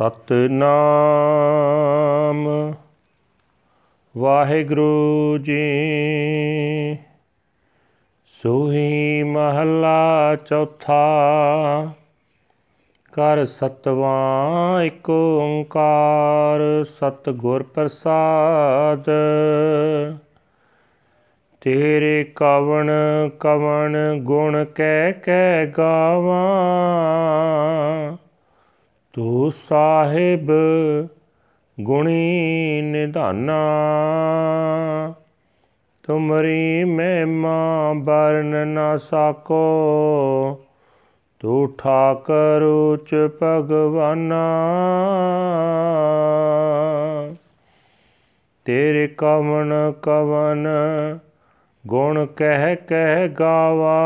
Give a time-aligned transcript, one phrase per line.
[0.00, 2.74] ਸਤਨਾਮ।
[4.16, 6.98] ਵਾਹਿਗੁਰੂ ਜੀ
[8.42, 11.92] ਸੋਹੀ ਮਹੱਲਾ ਚੌਥਾ।
[13.12, 19.04] ਕਰ ਸਤਵਾਂ ਇੱਕ ਓੰਕਾਰ ਸਤਿਗੁਰ ਪ੍ਰਸਾਦ।
[21.60, 22.90] ਤੇਰੇ ਕਵਣ
[23.40, 28.16] ਕਵਣ ਗੁਣ ਕਹਿ ਕਹਿ ਗਾਵਾਂ।
[29.12, 30.50] ਤੂੰ ਸਾਹਿਬ
[31.80, 33.58] ਗੁਣੀ ਨਿਧਾਨਾ,
[36.02, 39.62] ਤੁਮਰੀ ਮਹਿਮਾ ਬਰਨ ਨਾ ਸਾਕੋ,
[41.38, 44.44] ਤੂੰ ਠਾਕਰ ਉਚ ਭਗਵਾਨਾ।
[48.64, 50.68] ਤੇਰੇ ਕਵਨ ਕਵਨ
[51.86, 54.00] ਗੁਣ ਕਹਿ ਕਹਿ ਗਾਵਾ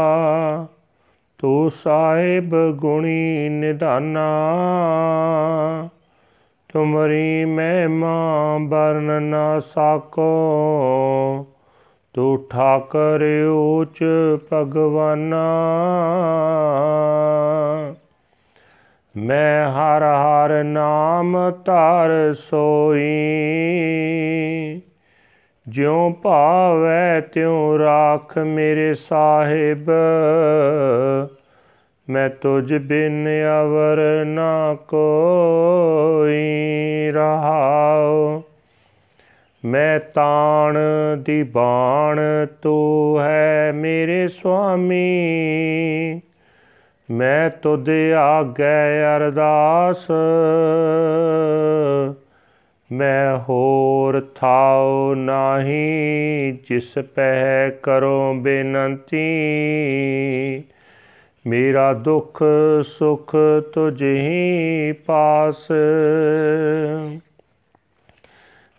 [1.39, 4.29] ਤੂੰ ਸਾਹਿਬ ਗੁਣੀ ਨਿਧਾਨਾ,
[6.73, 10.31] ਤੁਮਰੀ ਮਹਿਮਾ ਬਰਨ ਨਾ ਸਾਕੋ,
[12.13, 13.23] ਤੂੰ ਠਾਕਰ
[13.55, 14.05] ਉਚ
[14.53, 15.45] ਭਗਵਾਨਾ।
[19.17, 23.11] ਮੈਂ ਹਰ ਹਰ ਨਾਮ ਧਰ ਸੋਈ
[25.69, 29.91] ਜਿਉ ਭਾਵੈ ਤਿਉ ਰਾਖ ਮੇਰੇ ਸਾਹਿਬ।
[32.11, 33.29] ਮੈਂ ਤੁਝ ਬਿਨ
[33.63, 36.43] ਅਵਰ ਨਾ ਕੋਈ
[37.15, 38.43] ਰਹਾਉ।
[39.65, 40.79] ਮੈਂ ਤਾਣ
[41.17, 42.21] ਦੀ ਬਾਣ
[42.63, 45.41] ਤੂੰ ਹੈ ਮੇਰੇ ਸੁਆਮੀ।
[47.11, 50.07] ਮੈਂ ਤੁਧ ਆਗੇ ਅਰਦਾਸ।
[52.95, 59.25] ਮੈਂ ਹੋਰ ਥਾਉ ਨਾਹੀ, ਜਿਸ ਪਹਿ ਕਰੋ ਬੇਨੰਤੀ।
[61.47, 62.43] ਮੇਰਾ ਦੁੱਖ
[62.85, 63.37] ਸੁਖ
[63.73, 65.69] ਤੁਝ ਹੀ ਪਾਸ।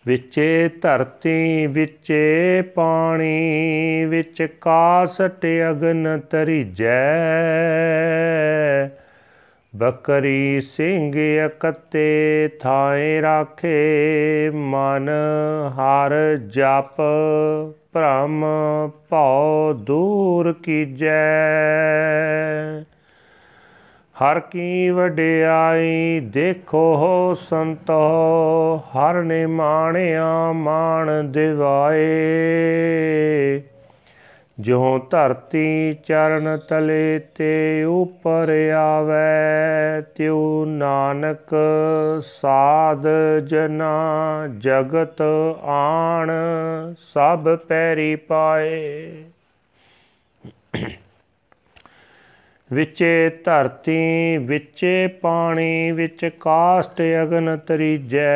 [0.06, 7.16] ਵਿਚੇ ਧਰਤੀ, ਵਿਚੇ ਪਾਣੀ, ਵਿੱਚ ਕਾਸਟ ਅਗਨ ਤਰੀਜੈ
[9.76, 15.08] ਬਕਰੀ ਸਿੰਘ ਇਕੱਤੇ ਥਾਏ ਰਾਖੇ, ਮਨ
[15.68, 17.00] ਹਰ ਜਪ
[17.92, 18.44] ਭ੍ਰਮ
[19.10, 21.22] ਭਉ ਦੂਰ ਕੀਜੈ।
[24.16, 28.00] ਹਰ ਕੀ ਵਡਿਆਈ ਦੇਖੋ ਸੰਤੋ,
[28.76, 32.06] ਹਰ ਨੇ ਮਾਣਿਆ ਮਾਣ ਦਿਵਾਏ।
[34.60, 41.54] ਜੋ ਧਰਤੀ ਚਰਨ ਤਲੇ ਤੇ ਉਪਰ ਆਵੇ, ਤਿਉ ਨਾਨਕ
[42.24, 43.06] ਸਾਧ
[43.46, 45.22] ਜਨਾ ਜਗਤ
[45.62, 46.30] ਆਣ,
[46.98, 49.24] ਸਭ ਪੈਰੀ ਪਾਏ।
[52.72, 58.26] ਵਿਚੇ ਧਰਤੀ, ਵਿਚੇ ਪਾਣੀ, ਵਿੱਚ ਕਾਸਟ ਅਗਨ ਤਰੀਜੈ।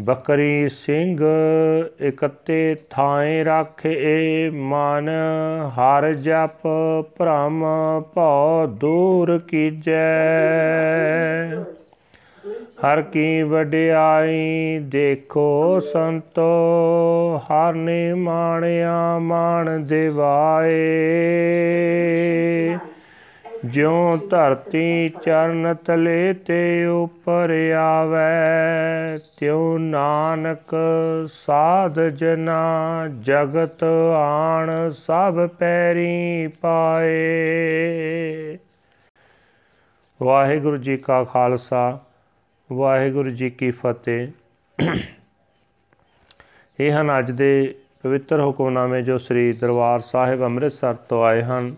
[0.00, 1.18] ਬਕਰੀ ਸਿੰਘ
[2.00, 5.08] ਇਕੱਤੇ ਥਾਏ ਰਾਖੇ ਮਨ,
[5.68, 6.66] ਹਰ ਜਪ
[7.18, 7.64] ਭ੍ਰਮ
[8.14, 10.04] ਭਉ ਦੂਰ ਕੀਜੈ।
[12.84, 16.50] ਹਰ ਕੀ ਵਡਿਆਈ ਦੇਖੋ ਸੰਤੋ,
[17.38, 20.78] ਹਰ ਨੇ ਮਾਣਿਆ ਮਾਣ ਦਿਵਾਏ।
[23.64, 30.74] ਜਿਉ ਧਰਤੀ ਚਰਨ ਤਲੇ ਤੇ ਉਪਰ ਆਵੇ, ਤਿਉ ਨਾਨਕ
[31.32, 33.84] ਸਾਧ ਜਨਾ ਜਗਤ
[34.16, 38.58] ਆਣ ਸਭ ਪੈਰੀ ਪਾਏ।
[40.22, 41.98] ਵਾਹਿਗੁਰੂ ਜੀ ਕਾ ਖਾਲਸਾ,
[42.72, 44.28] ਵਾਹਿਗੁਰੂ ਜੀ ਕੀ ਫਤਿਹ।
[46.80, 51.76] ਇਹ ਹਨ ਅੱਜ ਦੇ ਪਵਿੱਤਰ ਹੁਕਮਨਾਮੇ ਜੋ ਸ੍ਰੀ ਦਰਬਾਰ ਸਾਹਿਬ ਅੰਮ੍ਰਿਤਸਰ ਤੋਂ ਆਏ ਹਨ।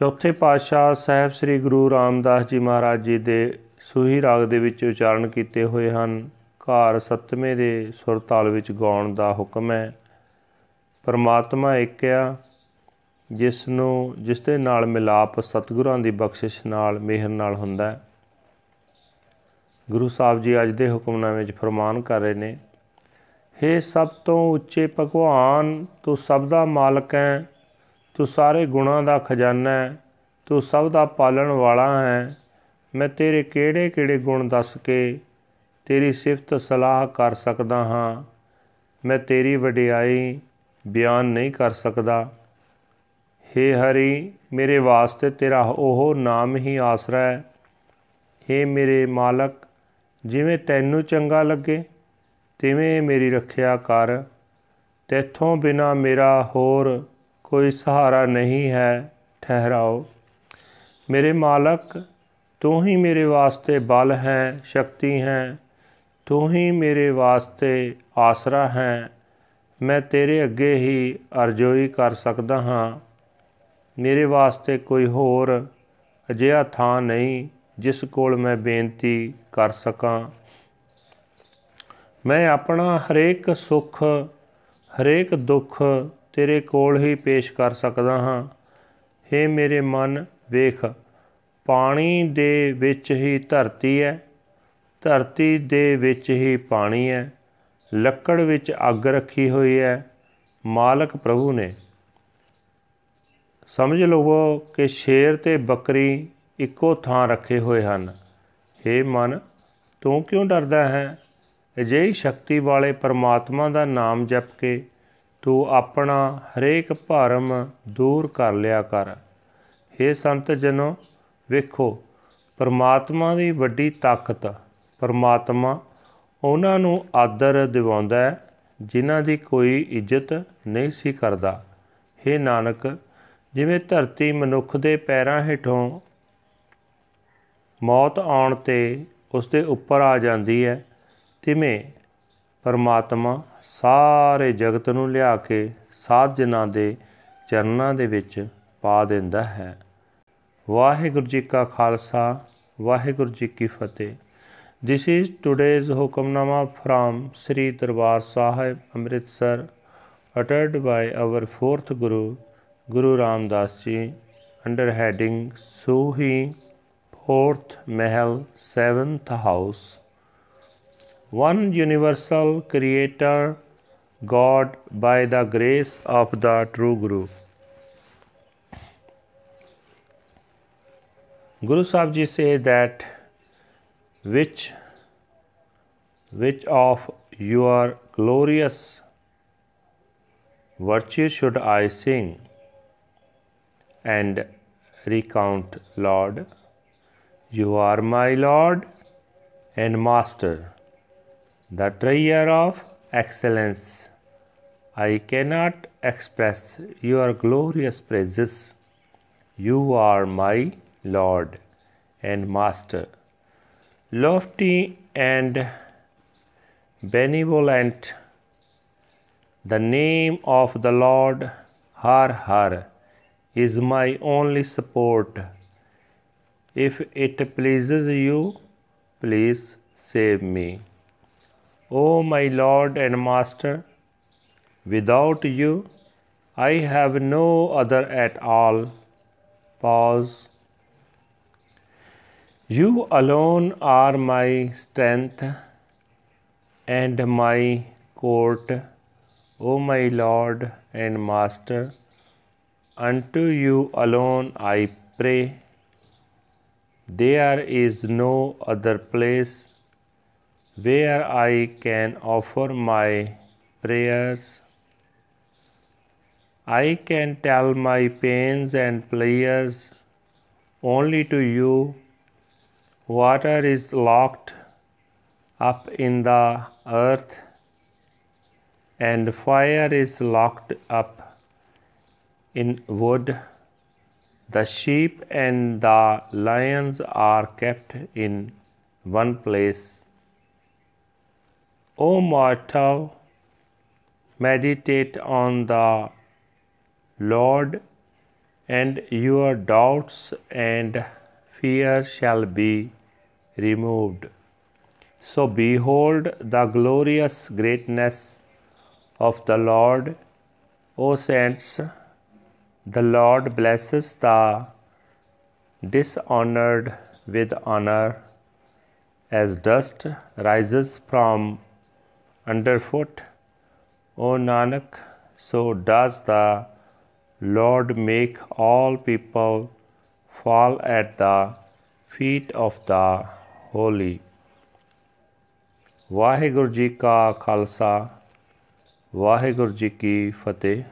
[0.00, 5.28] ਚੌਥੇ ਪਾਤਸ਼ਾਹ ਸਾਹਿਬ ਸ੍ਰੀ ਗੁਰੂ ਰਾਮਦਾਸ ਜੀ ਮਹਾਰਾਜ ਜੀ ਦੇ ਸੂਹੀ ਰਾਗ ਦੇ ਵਿੱਚ ਉਚਾਰਨ
[5.28, 6.28] ਕੀਤੇ ਹੋਏ ਹਨ।
[6.60, 9.98] ਘਰ ਸਤਵੇਂ ਦੇ ਸੁਰ ਤਾਲ ਵਿੱਚ ਗਾਉਣ ਦਾ ਹੁਕਮ ਹੈ।
[11.04, 12.36] ਪਰਮਾਤਮਾ ਇੱਕ ਆ
[13.32, 18.00] ਜਿਸ ਨੂੰ ਜਿਸ ਦੇ ਨਾਲ ਮਿਲਾਪ ਸਤਿਗੁਰਾਂ ਦੀ ਬਖਸ਼ਿਸ਼ ਨਾਲ, ਮਿਹਰ ਨਾਲ ਹੁੰਦਾ ਹੈ।
[19.90, 22.56] ਗੁਰੂ ਸਾਹਿਬ ਜੀ ਅੱਜ ਦੇ ਹੁਕਮਨਾਮੇ ਵਿੱਚ ਫਰਮਾਨ ਕਰ ਰਹੇ ਨੇ
[23.56, 27.48] हे ਸਭ ਤੋਂ ਉੱਚੇ ਭਗਵਾਨ, ਤੂੰ ਸਭ ਦਾ ਮਾਲਕ ਹੈ।
[28.14, 29.96] ਤੂੰ ਸਾਰੇ ਗੁਣਾਂ ਦਾ ਖਜ਼ਾਨਾ ਹੈ,
[30.46, 32.36] ਤੂੰ ਸਭ ਦਾ ਪਾਲਣ ਵਾਲਾ ਹੈ।
[32.94, 35.18] ਮੈਂ ਤੇਰੇ ਕਿਹੜੇ ਕਿਹੜੇ ਗੁਣ ਦੱਸ ਕੇ
[35.84, 38.22] ਤੇਰੀ ਸਿਫਤ ਸਲਾਹ ਕਰ ਸਕਦਾ ਹਾਂ?
[39.04, 40.40] ਮੈਂ ਤੇਰੀ ਵਡਿਆਈ
[40.86, 42.32] ਬਿਆਨ ਨਹੀਂ ਕਰ ਸਕਦਾ।
[43.44, 47.44] हे ਹਰੀ, ਮੇਰੇ ਵਾਸਤੇ ਤੇਰਾ ਉਹ ਨਾਮ ਹੀ ਆਸਰਾ ਹੈ।
[48.42, 49.52] हे ਮੇਰੇ ਮਾਲਕ,
[50.26, 51.84] ਜਿਵੇਂ ਤੈਨੂੰ ਚੰਗਾ ਲੱਗੇ,
[52.58, 54.22] ਤਿਵੇਂ ਮੇਰੀ ਰੱਖਿਆ ਕਰ।
[55.08, 57.06] ਤੇਥੋਂ ਬਿਨਾ ਮੇਰਾ ਹੋਰ
[57.52, 59.12] ਕੋਈ ਸਹਾਰਾ ਨਹੀਂ ਹੈ,
[59.42, 60.06] ਠਹਿਰਾਓ।
[61.10, 62.04] ਮੇਰੇ ਮਾਲਕ,
[62.60, 65.56] ਤੂੰ ਹੀ ਮੇਰੇ ਵਾਸਤੇ ਬਲ ਹੈ, ਸ਼ਕਤੀ ਹੈ।
[66.26, 69.10] ਤੂੰ ਹੀ ਮੇਰੇ ਵਾਸਤੇ ਆਸਰਾ ਹੈ।
[69.82, 73.00] ਮੈਂ ਤੇਰੇ ਅੱਗੇ ਹੀ ਅਰਜ਼ੋਈ ਕਰ ਸਕਦਾ ਹਾਂ।
[73.98, 75.66] ਮੇਰੇ ਵਾਸਤੇ ਕੋਈ ਹੋਰ
[76.30, 77.48] ਅਜਿਹਾ ਥਾਂ ਨਹੀਂ
[77.78, 80.30] ਜਿਸ ਕੋਲ ਮੈਂ ਬੇਨਤੀ ਕਰ ਸਕਾਂ।
[82.26, 84.02] ਮੈਂ ਆਪਣਾ ਹਰੇਕ ਸੁੱਖ,
[85.00, 85.82] ਹਰੇਕ ਦੁੱਖ
[86.32, 88.44] ਤੇਰੇ ਕੋਲ ਹੀ ਪੇਸ਼ ਕਰ ਸਕਦਾ ਹਾਂ।
[89.32, 90.84] हे ਮੇਰੇ ਮਨ, ਵੇਖ,
[91.64, 94.22] ਪਾਣੀ ਦੇ ਵਿੱਚ ਹੀ ਧਰਤੀ ਹੈ
[95.00, 97.32] ਧਰਤੀ ਦੇ ਵਿੱਚ ਹੀ ਪਾਣੀ ਹੈ
[97.94, 100.10] ਲੱਕੜ ਵਿੱਚ ਅੱਗ ਰੱਖੀ ਹੋਈ ਹੈ
[100.66, 101.74] ਮਾਲਕ ਪ੍ਰਭੂ ਨੇ।
[103.76, 108.14] ਸਮਝ ਲਵੋ ਕਿ ਸ਼ੇਰ ਤੇ ਬੱਕਰੀ ਇੱਕੋ ਥਾਂ ਰੱਖੇ ਹੋਏ ਹਨ।
[108.80, 109.40] हे ਮਨ,
[110.00, 111.18] ਤੂੰ ਕਿਉਂ ਡਰਦਾ ਹੈ?
[111.80, 114.84] ਅਜਿਹੀ ਸ਼ਕਤੀ ਵਾਲੇ ਪਰਮਾਤਮਾ ਦਾ ਨਾਮ ਜਪ ਕੇ
[115.42, 119.16] ਤੂੰ ਆਪਣਾ ਹਰੇਕ ਭਰਮ ਦੂਰ ਕਰ ਲਿਆ ਕਰ।
[119.94, 120.96] हे ਸੰਤ ਜਨੋ,
[121.50, 122.02] ਵੇਖੋ,
[122.58, 124.54] ਪਰਮਾਤਮਾ ਦੀ ਵੱਡੀ ਤਾਕਤ
[125.00, 125.80] ਪਰਮਾਤਮਾ
[126.44, 128.44] ਉਹਨਾਂ ਨੂੰ ਆਦਰ ਦਿਵਾਉਂਦਾ ਹੈ,
[128.82, 131.64] ਜਿਨ੍ਹਾਂ ਦੀ ਕੋਈ ਇੱਜ਼ਤ ਨਹੀਂ ਸੀ ਕਰਦਾ।
[132.20, 132.98] हे ਨਾਨਕ,
[133.54, 136.00] ਜਿਵੇਂ ਧਰਤੀ ਮਨੁੱਖ ਦੇ ਪੈਰਾਂ ਹੇਠੋਂ
[137.82, 140.84] ਮੌਤ ਆਉਣ ਤੇ ਉਸ ਦੇ ਉੱਪਰ ਆ ਜਾਂਦੀ ਹੈ,
[141.42, 142.01] ਤਿਵੇਂ
[142.64, 146.96] ਪਰਮਾਤਮਾ ਸਾਰੇ ਜਗਤ ਨੂੰ ਲਿਆ ਕੇ ਸਾਧ ਜਨਾਂ ਦੇ
[147.50, 148.48] ਚਰਨਾਂ ਦੇ ਵਿੱਚ
[148.80, 149.76] ਪਾ ਦਿੰਦਾ ਹੈ
[150.70, 152.40] ਵਾਹਿਗੁਰੂ ਜੀ ਕਾ ਖਾਲਸਾ
[152.80, 154.14] ਵਾਹਿਗੁਰੂ ਜੀ ਕੀ ਫਤਿਹ
[154.82, 159.68] This is today's Hukamnama from Sri Darbar Sahib Amritsar
[160.36, 162.34] uttered by our fourth Guru
[162.88, 164.12] Guru Ram Das Ji
[164.66, 166.56] under heading Suhi
[167.12, 169.84] fourth Mahal seventh house
[171.40, 173.56] one universal creator
[174.32, 177.26] God by the grace of the true Guru
[181.64, 183.06] Guru Sahib Ji says that
[184.24, 184.72] which
[186.32, 189.00] which of your glorious
[190.78, 192.38] virtue should I sing
[194.04, 194.44] and
[195.06, 196.44] recount, Lord?
[197.50, 198.86] You are my Lord
[199.76, 200.74] and Master,
[201.80, 202.82] the treasure of
[203.12, 204.10] excellence.
[204.96, 208.72] I cannot express your glorious praises.
[209.56, 210.72] You are my
[211.04, 211.58] Lord
[212.22, 213.06] and Master
[214.12, 215.66] lofty and
[217.02, 218.12] benevolent.
[219.64, 221.50] The name of the Lord
[221.94, 222.86] Har Har
[223.54, 225.38] is my only support.
[226.74, 228.58] If it pleases you,
[229.20, 230.82] please save me.
[232.00, 233.84] O my Lord and Master,
[234.86, 235.90] without you,
[236.56, 238.90] I have no other at all.
[239.80, 240.48] Pause.
[242.68, 245.44] You alone are my strength
[246.86, 247.84] and my
[248.14, 248.72] court,
[249.60, 251.92] O my Lord and Master.
[252.96, 255.60] Unto you alone I pray.
[257.06, 259.68] There is no other place
[260.76, 263.36] where I can offer my
[263.82, 264.60] prayers.
[266.66, 269.90] I can tell my pains and pleasures
[270.82, 271.94] only to you.
[273.06, 274.54] Water is locked
[275.60, 277.38] up in the earth,
[278.98, 281.38] and fire is locked up
[282.54, 283.38] in wood.
[284.50, 288.52] The sheep and the lions are kept in
[289.04, 290.02] one place.
[291.98, 293.14] O mortal,
[294.38, 296.08] meditate on the
[297.18, 297.82] Lord,
[298.66, 301.04] and your doubts and
[301.60, 302.90] fear shall be
[303.56, 304.28] removed.
[305.20, 308.38] So behold the glorious greatness
[309.20, 310.16] of the Lord,
[310.96, 311.78] O saints.
[312.86, 314.66] The Lord blesses the
[315.88, 316.94] dishonored
[317.26, 318.22] with honor,
[319.30, 320.06] as dust
[320.36, 321.60] rises from
[322.46, 323.22] underfoot.
[324.18, 324.98] O Nanak,
[325.36, 326.66] so does the
[327.40, 329.70] Lord make all people
[330.34, 331.54] fall at the
[332.10, 333.04] feet of the
[333.72, 334.18] holy.
[336.12, 338.08] Waheguru ji ਕਾ ਖਾਲਸਾ
[339.16, 340.82] ਵਾਹਿਗੁਰੂ ਜੀ ਕੀ ਫਤਿਹ